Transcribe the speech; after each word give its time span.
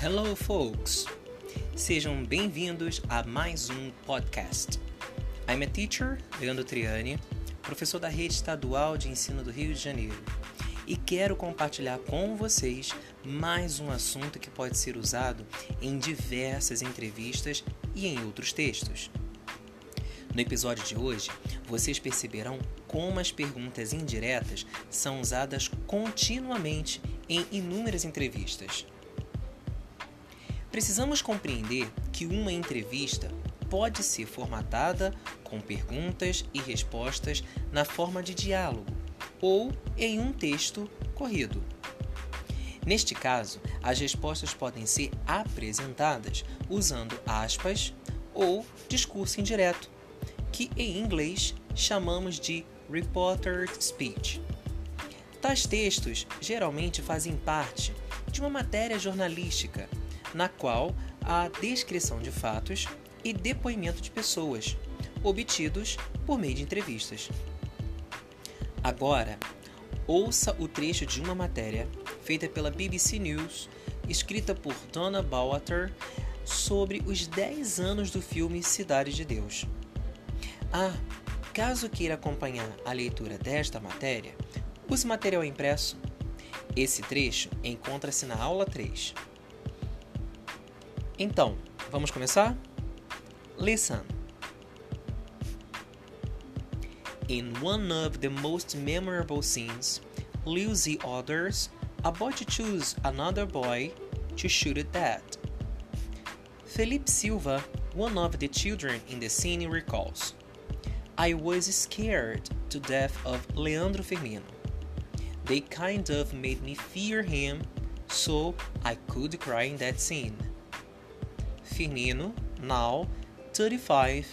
Hello, 0.00 0.36
folks! 0.36 1.06
Sejam 1.74 2.24
bem-vindos 2.24 3.02
a 3.08 3.24
mais 3.24 3.68
um 3.68 3.90
podcast. 4.06 4.78
I'm 5.48 5.64
a 5.64 5.66
teacher, 5.66 6.18
Leandro 6.40 6.62
Triani, 6.62 7.18
professor 7.62 7.98
da 7.98 8.06
Rede 8.06 8.34
Estadual 8.34 8.96
de 8.96 9.08
Ensino 9.08 9.42
do 9.42 9.50
Rio 9.50 9.74
de 9.74 9.80
Janeiro, 9.80 10.14
e 10.86 10.96
quero 10.96 11.34
compartilhar 11.34 11.98
com 11.98 12.36
vocês 12.36 12.90
mais 13.24 13.80
um 13.80 13.90
assunto 13.90 14.38
que 14.38 14.48
pode 14.48 14.78
ser 14.78 14.96
usado 14.96 15.44
em 15.82 15.98
diversas 15.98 16.80
entrevistas 16.80 17.64
e 17.92 18.06
em 18.06 18.24
outros 18.24 18.52
textos. 18.52 19.10
No 20.32 20.40
episódio 20.40 20.84
de 20.84 20.96
hoje, 20.96 21.28
vocês 21.66 21.98
perceberão 21.98 22.60
como 22.86 23.18
as 23.18 23.32
perguntas 23.32 23.92
indiretas 23.92 24.64
são 24.88 25.20
usadas 25.20 25.68
continuamente 25.88 27.02
em 27.28 27.44
inúmeras 27.50 28.04
entrevistas. 28.04 28.86
Precisamos 30.78 31.20
compreender 31.20 31.90
que 32.12 32.24
uma 32.24 32.52
entrevista 32.52 33.28
pode 33.68 34.00
ser 34.04 34.26
formatada 34.26 35.12
com 35.42 35.60
perguntas 35.60 36.44
e 36.54 36.60
respostas 36.60 37.42
na 37.72 37.84
forma 37.84 38.22
de 38.22 38.32
diálogo 38.32 38.86
ou 39.40 39.72
em 39.96 40.20
um 40.20 40.32
texto 40.32 40.88
corrido. 41.16 41.64
Neste 42.86 43.12
caso, 43.12 43.60
as 43.82 43.98
respostas 43.98 44.54
podem 44.54 44.86
ser 44.86 45.10
apresentadas 45.26 46.44
usando 46.70 47.20
aspas 47.26 47.92
ou 48.32 48.64
discurso 48.88 49.40
indireto, 49.40 49.90
que 50.52 50.70
em 50.76 50.96
inglês 50.96 51.56
chamamos 51.74 52.38
de 52.38 52.64
reported 52.88 53.68
speech. 53.82 54.40
Tais 55.42 55.66
textos 55.66 56.24
geralmente 56.40 57.02
fazem 57.02 57.36
parte 57.36 57.92
de 58.30 58.40
uma 58.40 58.48
matéria 58.48 58.96
jornalística, 58.96 59.88
na 60.34 60.48
qual 60.48 60.94
há 61.22 61.48
descrição 61.60 62.20
de 62.20 62.30
fatos 62.30 62.86
e 63.24 63.32
depoimento 63.32 64.00
de 64.00 64.10
pessoas, 64.10 64.76
obtidos 65.22 65.96
por 66.26 66.38
meio 66.38 66.54
de 66.54 66.62
entrevistas. 66.62 67.28
Agora, 68.82 69.38
ouça 70.06 70.54
o 70.58 70.68
trecho 70.68 71.04
de 71.04 71.20
uma 71.20 71.34
matéria 71.34 71.88
feita 72.22 72.48
pela 72.48 72.70
BBC 72.70 73.18
News, 73.18 73.68
escrita 74.08 74.54
por 74.54 74.74
Donna 74.92 75.22
Bauer, 75.22 75.92
sobre 76.44 77.02
os 77.06 77.26
10 77.26 77.80
anos 77.80 78.10
do 78.10 78.22
filme 78.22 78.62
Cidade 78.62 79.12
de 79.12 79.24
Deus. 79.24 79.66
Ah, 80.72 80.94
caso 81.52 81.88
queira 81.90 82.14
acompanhar 82.14 82.70
a 82.84 82.92
leitura 82.92 83.36
desta 83.36 83.80
matéria, 83.80 84.34
use 84.88 85.06
material 85.06 85.44
impresso. 85.44 85.98
Esse 86.76 87.02
trecho 87.02 87.50
encontra-se 87.62 88.24
na 88.24 88.36
aula 88.36 88.64
3. 88.64 89.14
Então, 91.18 91.56
vamos 91.90 92.12
começar? 92.12 92.56
Listen. 93.58 94.02
In 97.28 97.52
one 97.60 97.90
of 97.90 98.20
the 98.20 98.28
most 98.28 98.76
memorable 98.76 99.42
scenes, 99.42 100.00
Lucy 100.46 100.96
orders 101.02 101.70
a 102.04 102.12
boy 102.12 102.30
to 102.30 102.44
choose 102.44 102.94
another 103.04 103.44
boy 103.44 103.92
to 104.36 104.48
shoot 104.48 104.78
it 104.78 104.92
dead. 104.92 105.20
Felipe 106.64 107.08
Silva, 107.08 107.64
one 107.94 108.16
of 108.16 108.38
the 108.38 108.46
children 108.46 109.00
in 109.08 109.18
the 109.18 109.28
scene, 109.28 109.68
recalls 109.68 110.34
I 111.18 111.34
was 111.34 111.66
scared 111.74 112.48
to 112.70 112.78
death 112.78 113.18
of 113.26 113.44
Leandro 113.56 114.04
Firmino. 114.04 114.42
They 115.46 115.60
kind 115.60 116.08
of 116.10 116.32
made 116.32 116.62
me 116.62 116.74
fear 116.74 117.24
him, 117.24 117.62
so 118.06 118.54
I 118.84 118.94
could 119.08 119.40
cry 119.40 119.64
in 119.64 119.78
that 119.78 119.98
scene. 119.98 120.36
Firmino, 121.78 122.32
now 122.60 123.06
35 123.54 124.26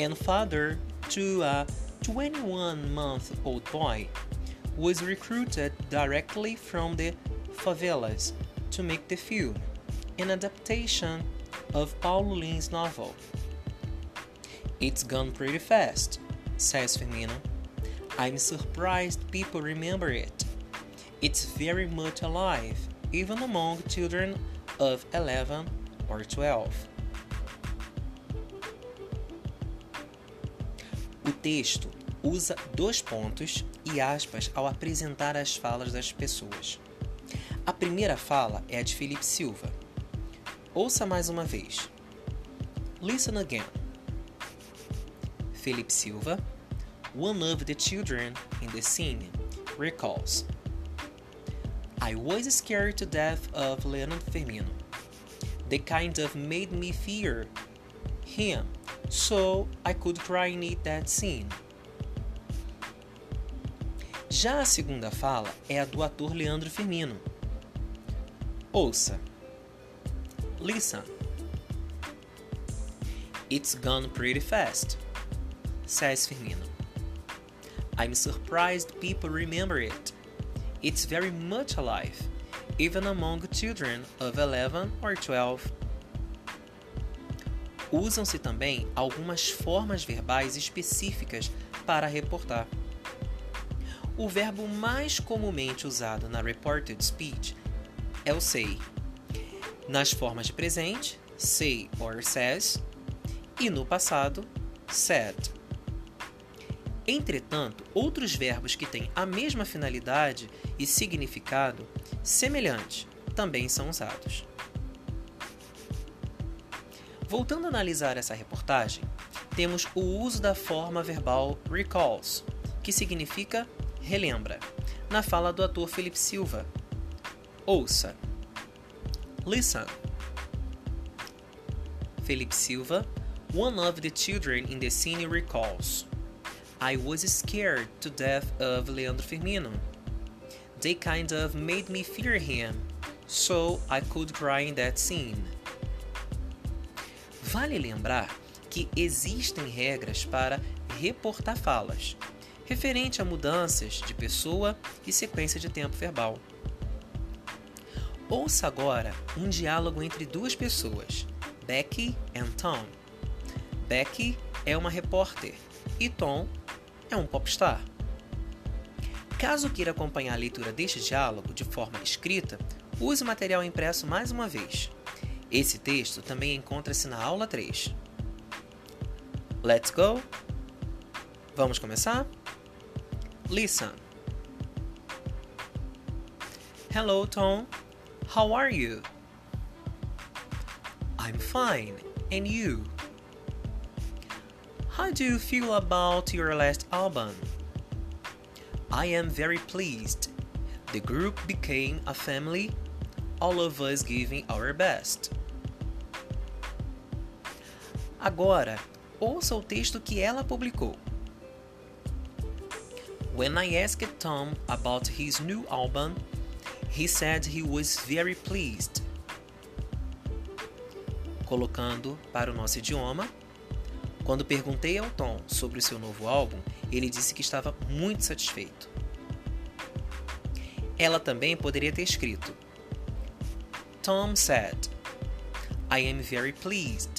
and 0.00 0.18
father 0.18 0.80
to 1.10 1.42
a 1.42 1.64
21 2.02 2.92
month 2.92 3.38
old 3.44 3.62
boy, 3.70 4.08
was 4.76 5.00
recruited 5.00 5.72
directly 5.90 6.56
from 6.56 6.96
the 6.96 7.14
favelas 7.52 8.32
to 8.72 8.82
make 8.82 9.06
the 9.06 9.14
film, 9.14 9.54
an 10.18 10.32
adaptation 10.32 11.22
of 11.72 11.98
Paulo 12.00 12.34
Lin's 12.34 12.72
novel. 12.72 13.14
It's 14.80 15.04
gone 15.04 15.30
pretty 15.30 15.58
fast, 15.58 16.18
says 16.56 16.96
Firmino. 16.96 17.36
I'm 18.18 18.38
surprised 18.38 19.30
people 19.30 19.62
remember 19.62 20.10
it. 20.10 20.44
It's 21.20 21.44
very 21.44 21.86
much 21.86 22.22
alive, 22.22 22.76
even 23.12 23.40
among 23.40 23.84
children 23.84 24.36
of 24.80 25.06
11 25.14 25.68
or 26.12 26.24
12. 26.24 26.68
O 31.24 31.32
texto 31.32 31.88
usa 32.22 32.54
dois 32.74 33.00
pontos 33.00 33.64
e 33.84 34.00
aspas 34.00 34.50
ao 34.54 34.66
apresentar 34.66 35.36
as 35.36 35.56
falas 35.56 35.92
das 35.92 36.12
pessoas. 36.12 36.78
A 37.64 37.72
primeira 37.72 38.16
fala 38.16 38.62
é 38.68 38.78
a 38.78 38.82
de 38.82 38.94
Felipe 38.94 39.24
Silva. 39.24 39.72
Ouça 40.74 41.06
mais 41.06 41.28
uma 41.28 41.44
vez. 41.44 41.88
Listen 43.00 43.38
again. 43.38 43.64
Felipe 45.52 45.92
Silva, 45.92 46.38
one 47.14 47.42
of 47.42 47.64
the 47.64 47.74
children 47.74 48.34
in 48.60 48.68
the 48.68 48.82
scene, 48.82 49.30
recalls 49.78 50.44
I 52.00 52.16
was 52.16 52.52
scared 52.52 52.96
to 52.98 53.06
death 53.06 53.48
of 53.54 53.84
Leonard 53.84 54.24
Firmino. 54.24 54.81
They 55.72 55.78
kind 55.78 56.18
of 56.18 56.36
made 56.36 56.70
me 56.70 56.92
fear 56.92 57.46
him 58.26 58.66
so 59.08 59.68
I 59.86 59.94
could 59.94 60.20
cry 60.20 60.48
in 60.48 60.76
that 60.82 61.08
scene. 61.08 61.48
Já 64.28 64.60
a 64.60 64.66
segunda 64.66 65.10
fala 65.10 65.48
é 65.70 65.80
a 65.80 65.86
do 65.86 66.02
ator 66.02 66.34
Leandro 66.34 66.68
Firmino. 66.68 67.16
Ouça. 68.70 69.18
Listen. 70.60 71.04
It's 73.48 73.74
gone 73.74 74.10
pretty 74.10 74.40
fast, 74.40 74.98
says 75.86 76.28
Firmino. 76.28 76.68
I'm 77.96 78.12
surprised 78.12 79.00
people 79.00 79.30
remember 79.30 79.80
it. 79.80 80.12
It's 80.82 81.06
very 81.06 81.30
much 81.30 81.78
alive, 81.78 82.20
even 82.82 83.06
among 83.06 83.46
children 83.52 84.02
of 84.18 84.36
11 84.36 84.90
or 85.00 85.14
12 85.14 85.70
Usam-se 87.92 88.38
também 88.40 88.88
algumas 88.96 89.50
formas 89.50 90.02
verbais 90.02 90.56
específicas 90.56 91.48
para 91.86 92.08
reportar. 92.08 92.66
O 94.16 94.28
verbo 94.28 94.66
mais 94.66 95.20
comumente 95.20 95.86
usado 95.86 96.28
na 96.28 96.40
reported 96.40 97.04
speech 97.04 97.54
é 98.24 98.32
o 98.32 98.40
say. 98.40 98.78
Nas 99.88 100.10
formas 100.10 100.46
de 100.46 100.54
presente, 100.54 101.20
say 101.36 101.88
or 102.00 102.22
says, 102.22 102.82
e 103.60 103.68
no 103.68 103.84
passado, 103.84 104.42
said. 104.88 105.51
Entretanto, 107.06 107.84
outros 107.92 108.34
verbos 108.34 108.76
que 108.76 108.86
têm 108.86 109.10
a 109.14 109.26
mesma 109.26 109.64
finalidade 109.64 110.48
e 110.78 110.86
significado 110.86 111.86
semelhante 112.22 113.08
também 113.34 113.68
são 113.68 113.90
usados. 113.90 114.44
Voltando 117.28 117.64
a 117.64 117.68
analisar 117.68 118.16
essa 118.16 118.34
reportagem, 118.34 119.02
temos 119.56 119.88
o 119.94 120.00
uso 120.00 120.40
da 120.40 120.54
forma 120.54 121.02
verbal 121.02 121.58
recalls, 121.70 122.44
que 122.82 122.92
significa 122.92 123.66
relembra, 124.00 124.60
na 125.10 125.22
fala 125.22 125.52
do 125.52 125.64
ator 125.64 125.88
Felipe 125.88 126.18
Silva. 126.18 126.66
Ouça. 127.66 128.14
Listen. 129.46 129.86
Felipe 132.22 132.54
Silva, 132.54 133.06
one 133.54 133.78
of 133.80 134.00
the 134.00 134.10
children 134.10 134.70
in 134.70 134.78
the 134.78 134.90
scene 134.90 135.26
recalls. 135.26 136.06
I 136.84 136.96
was 136.96 137.20
scared 137.20 137.86
to 138.00 138.10
death 138.10 138.60
of 138.60 138.88
Leandro 138.88 139.24
Firmino. 139.24 139.70
They 140.80 140.94
kind 140.94 141.30
of 141.30 141.54
made 141.54 141.88
me 141.88 142.02
fear 142.02 142.38
him, 142.38 142.74
so 143.28 143.78
I 143.88 144.00
could 144.00 144.34
cry 144.34 144.62
in 144.62 144.74
that 144.74 144.98
scene. 144.98 145.44
Vale 147.44 147.78
lembrar 147.78 148.28
que 148.68 148.88
existem 148.96 149.68
regras 149.68 150.24
para 150.24 150.60
reportar 150.98 151.56
falas, 151.56 152.16
referente 152.64 153.22
a 153.22 153.24
mudanças 153.24 154.02
de 154.04 154.12
pessoa 154.12 154.76
e 155.06 155.12
sequência 155.12 155.60
de 155.60 155.68
tempo 155.68 155.96
verbal. 155.96 156.36
Ouça 158.28 158.66
agora 158.66 159.14
um 159.36 159.48
diálogo 159.48 160.02
entre 160.02 160.26
duas 160.26 160.56
pessoas, 160.56 161.28
Becky 161.64 162.16
e 162.34 162.42
Tom. 162.60 162.84
Becky 163.86 164.36
é 164.66 164.76
uma 164.76 164.90
repórter 164.90 165.54
e 166.00 166.08
Tom 166.08 166.48
é 167.14 167.16
um 167.16 167.26
popstar. 167.26 167.80
Caso 169.38 169.70
queira 169.70 169.90
acompanhar 169.90 170.34
a 170.34 170.38
leitura 170.38 170.72
deste 170.72 171.00
diálogo 171.00 171.52
de 171.52 171.64
forma 171.64 172.00
escrita, 172.02 172.58
use 173.00 173.22
o 173.22 173.26
material 173.26 173.62
impresso 173.62 174.06
mais 174.06 174.30
uma 174.30 174.48
vez. 174.48 174.90
Esse 175.50 175.78
texto 175.78 176.22
também 176.22 176.54
encontra-se 176.54 177.08
na 177.08 177.22
aula 177.22 177.46
3. 177.46 177.94
Let's 179.62 179.90
go! 179.90 180.22
Vamos 181.54 181.78
começar? 181.78 182.26
Listen. 183.50 183.90
Hello, 186.94 187.26
Tom. 187.26 187.66
How 188.34 188.54
are 188.54 188.74
you? 188.74 189.02
I'm 191.18 191.38
fine. 191.38 191.96
And 192.30 192.46
you? 192.46 192.84
How 195.02 195.10
do 195.10 195.24
you 195.24 195.38
feel 195.40 195.74
about 195.74 196.32
your 196.32 196.54
last 196.54 196.86
album? 196.92 197.34
I 198.92 199.06
am 199.06 199.28
very 199.28 199.58
pleased. 199.58 200.30
The 200.92 201.00
group 201.00 201.44
became 201.48 202.00
a 202.06 202.14
family, 202.14 202.70
all 203.40 203.60
of 203.60 203.80
us 203.80 204.04
giving 204.04 204.44
our 204.48 204.72
best. 204.72 205.32
Agora, 208.20 208.78
ouça 209.20 209.56
o 209.56 209.60
texto 209.60 209.98
que 209.98 210.22
ela 210.22 210.44
publicou. 210.44 210.94
When 213.34 213.58
I 213.58 213.74
asked 213.82 214.06
Tom 214.20 214.54
about 214.68 215.08
his 215.08 215.40
new 215.40 215.66
album, 215.68 216.14
he 216.88 217.08
said 217.08 217.44
he 217.44 217.64
was 217.64 217.98
very 218.06 218.36
pleased. 218.36 219.02
Colocando 221.44 222.16
para 222.32 222.52
o 222.52 222.54
nosso 222.54 222.78
idioma, 222.78 223.28
quando 224.24 224.44
perguntei 224.44 224.98
ao 224.98 225.10
Tom 225.10 225.38
sobre 225.46 225.78
o 225.78 225.82
seu 225.82 225.98
novo 225.98 226.28
álbum, 226.28 226.58
ele 226.90 227.10
disse 227.10 227.34
que 227.34 227.40
estava 227.40 227.74
muito 227.88 228.24
satisfeito. 228.24 228.88
Ela 230.98 231.18
também 231.18 231.56
poderia 231.56 231.92
ter 231.92 232.02
escrito: 232.02 232.54
Tom 234.02 234.36
said, 234.36 234.88
I 235.90 236.08
am 236.08 236.20
very 236.20 236.52
pleased. 236.52 237.10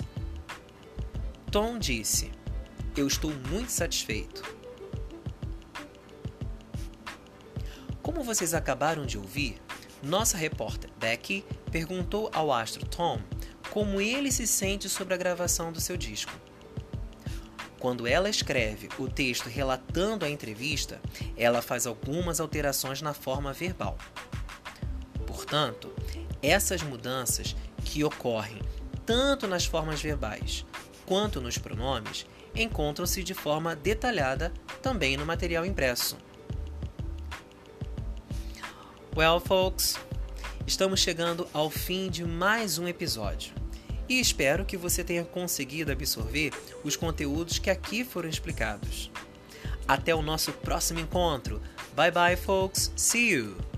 Tom 1.52 1.78
disse: 1.78 2.32
Eu 2.96 3.08
estou 3.08 3.32
muito 3.50 3.72
satisfeito. 3.72 4.42
Como 8.02 8.24
vocês 8.24 8.54
acabaram 8.54 9.06
de 9.06 9.18
ouvir, 9.18 9.62
nossa 10.02 10.38
repórter 10.38 10.90
Becky 11.00 11.46
perguntou 11.72 12.30
ao 12.34 12.52
astro 12.52 12.86
Tom 12.86 13.20
como 13.70 14.02
ele 14.02 14.32
se 14.32 14.46
sente 14.46 14.90
sobre 14.90 15.14
a 15.14 15.18
gravação 15.18 15.72
do 15.72 15.82
seu 15.82 15.98
disco. 15.98 16.32
Quando 17.84 18.08
ela 18.08 18.30
escreve 18.30 18.88
o 18.98 19.10
texto 19.10 19.50
relatando 19.50 20.24
a 20.24 20.30
entrevista, 20.30 21.02
ela 21.36 21.62
faz 21.62 21.86
algumas 21.86 22.40
alterações 22.40 23.02
na 23.02 23.14
forma 23.14 23.52
verbal. 23.52 23.98
Portanto, 25.28 25.92
essas 26.42 26.82
mudanças 26.82 27.54
que 27.84 28.02
ocorrem 28.02 28.62
tanto 29.06 29.50
nas 29.50 29.66
formas 29.66 30.02
verbais 30.02 30.66
quanto 31.06 31.42
nos 31.42 31.58
pronomes 31.58 32.26
encontram-se 32.56 33.22
de 33.22 33.34
forma 33.34 33.76
detalhada 33.76 34.54
também 34.82 35.18
no 35.18 35.26
material 35.26 35.66
impresso. 35.66 36.18
Well, 39.14 39.42
folks, 39.42 40.00
estamos 40.66 41.02
chegando 41.02 41.50
ao 41.54 41.70
fim 41.70 42.10
de 42.10 42.24
mais 42.24 42.78
um 42.78 42.88
episódio 42.88 43.62
e 44.13 44.19
espero 44.19 44.63
que 44.63 44.77
você 44.77 45.04
tenha 45.04 45.24
conseguido 45.24 45.92
absorver 45.92 46.51
os 46.83 46.95
conteúdos 46.95 47.57
que 47.57 47.69
aqui 47.69 48.04
foram 48.04 48.30
explicados. 48.30 49.12
Até 49.88 50.13
o 50.13 50.21
nosso 50.21 50.51
próximo 50.54 51.00
encontro. 51.00 51.62
Bye 51.95 52.12
bye, 52.12 52.36
folks. 52.36 52.92
See 52.95 53.31
you. 53.31 53.73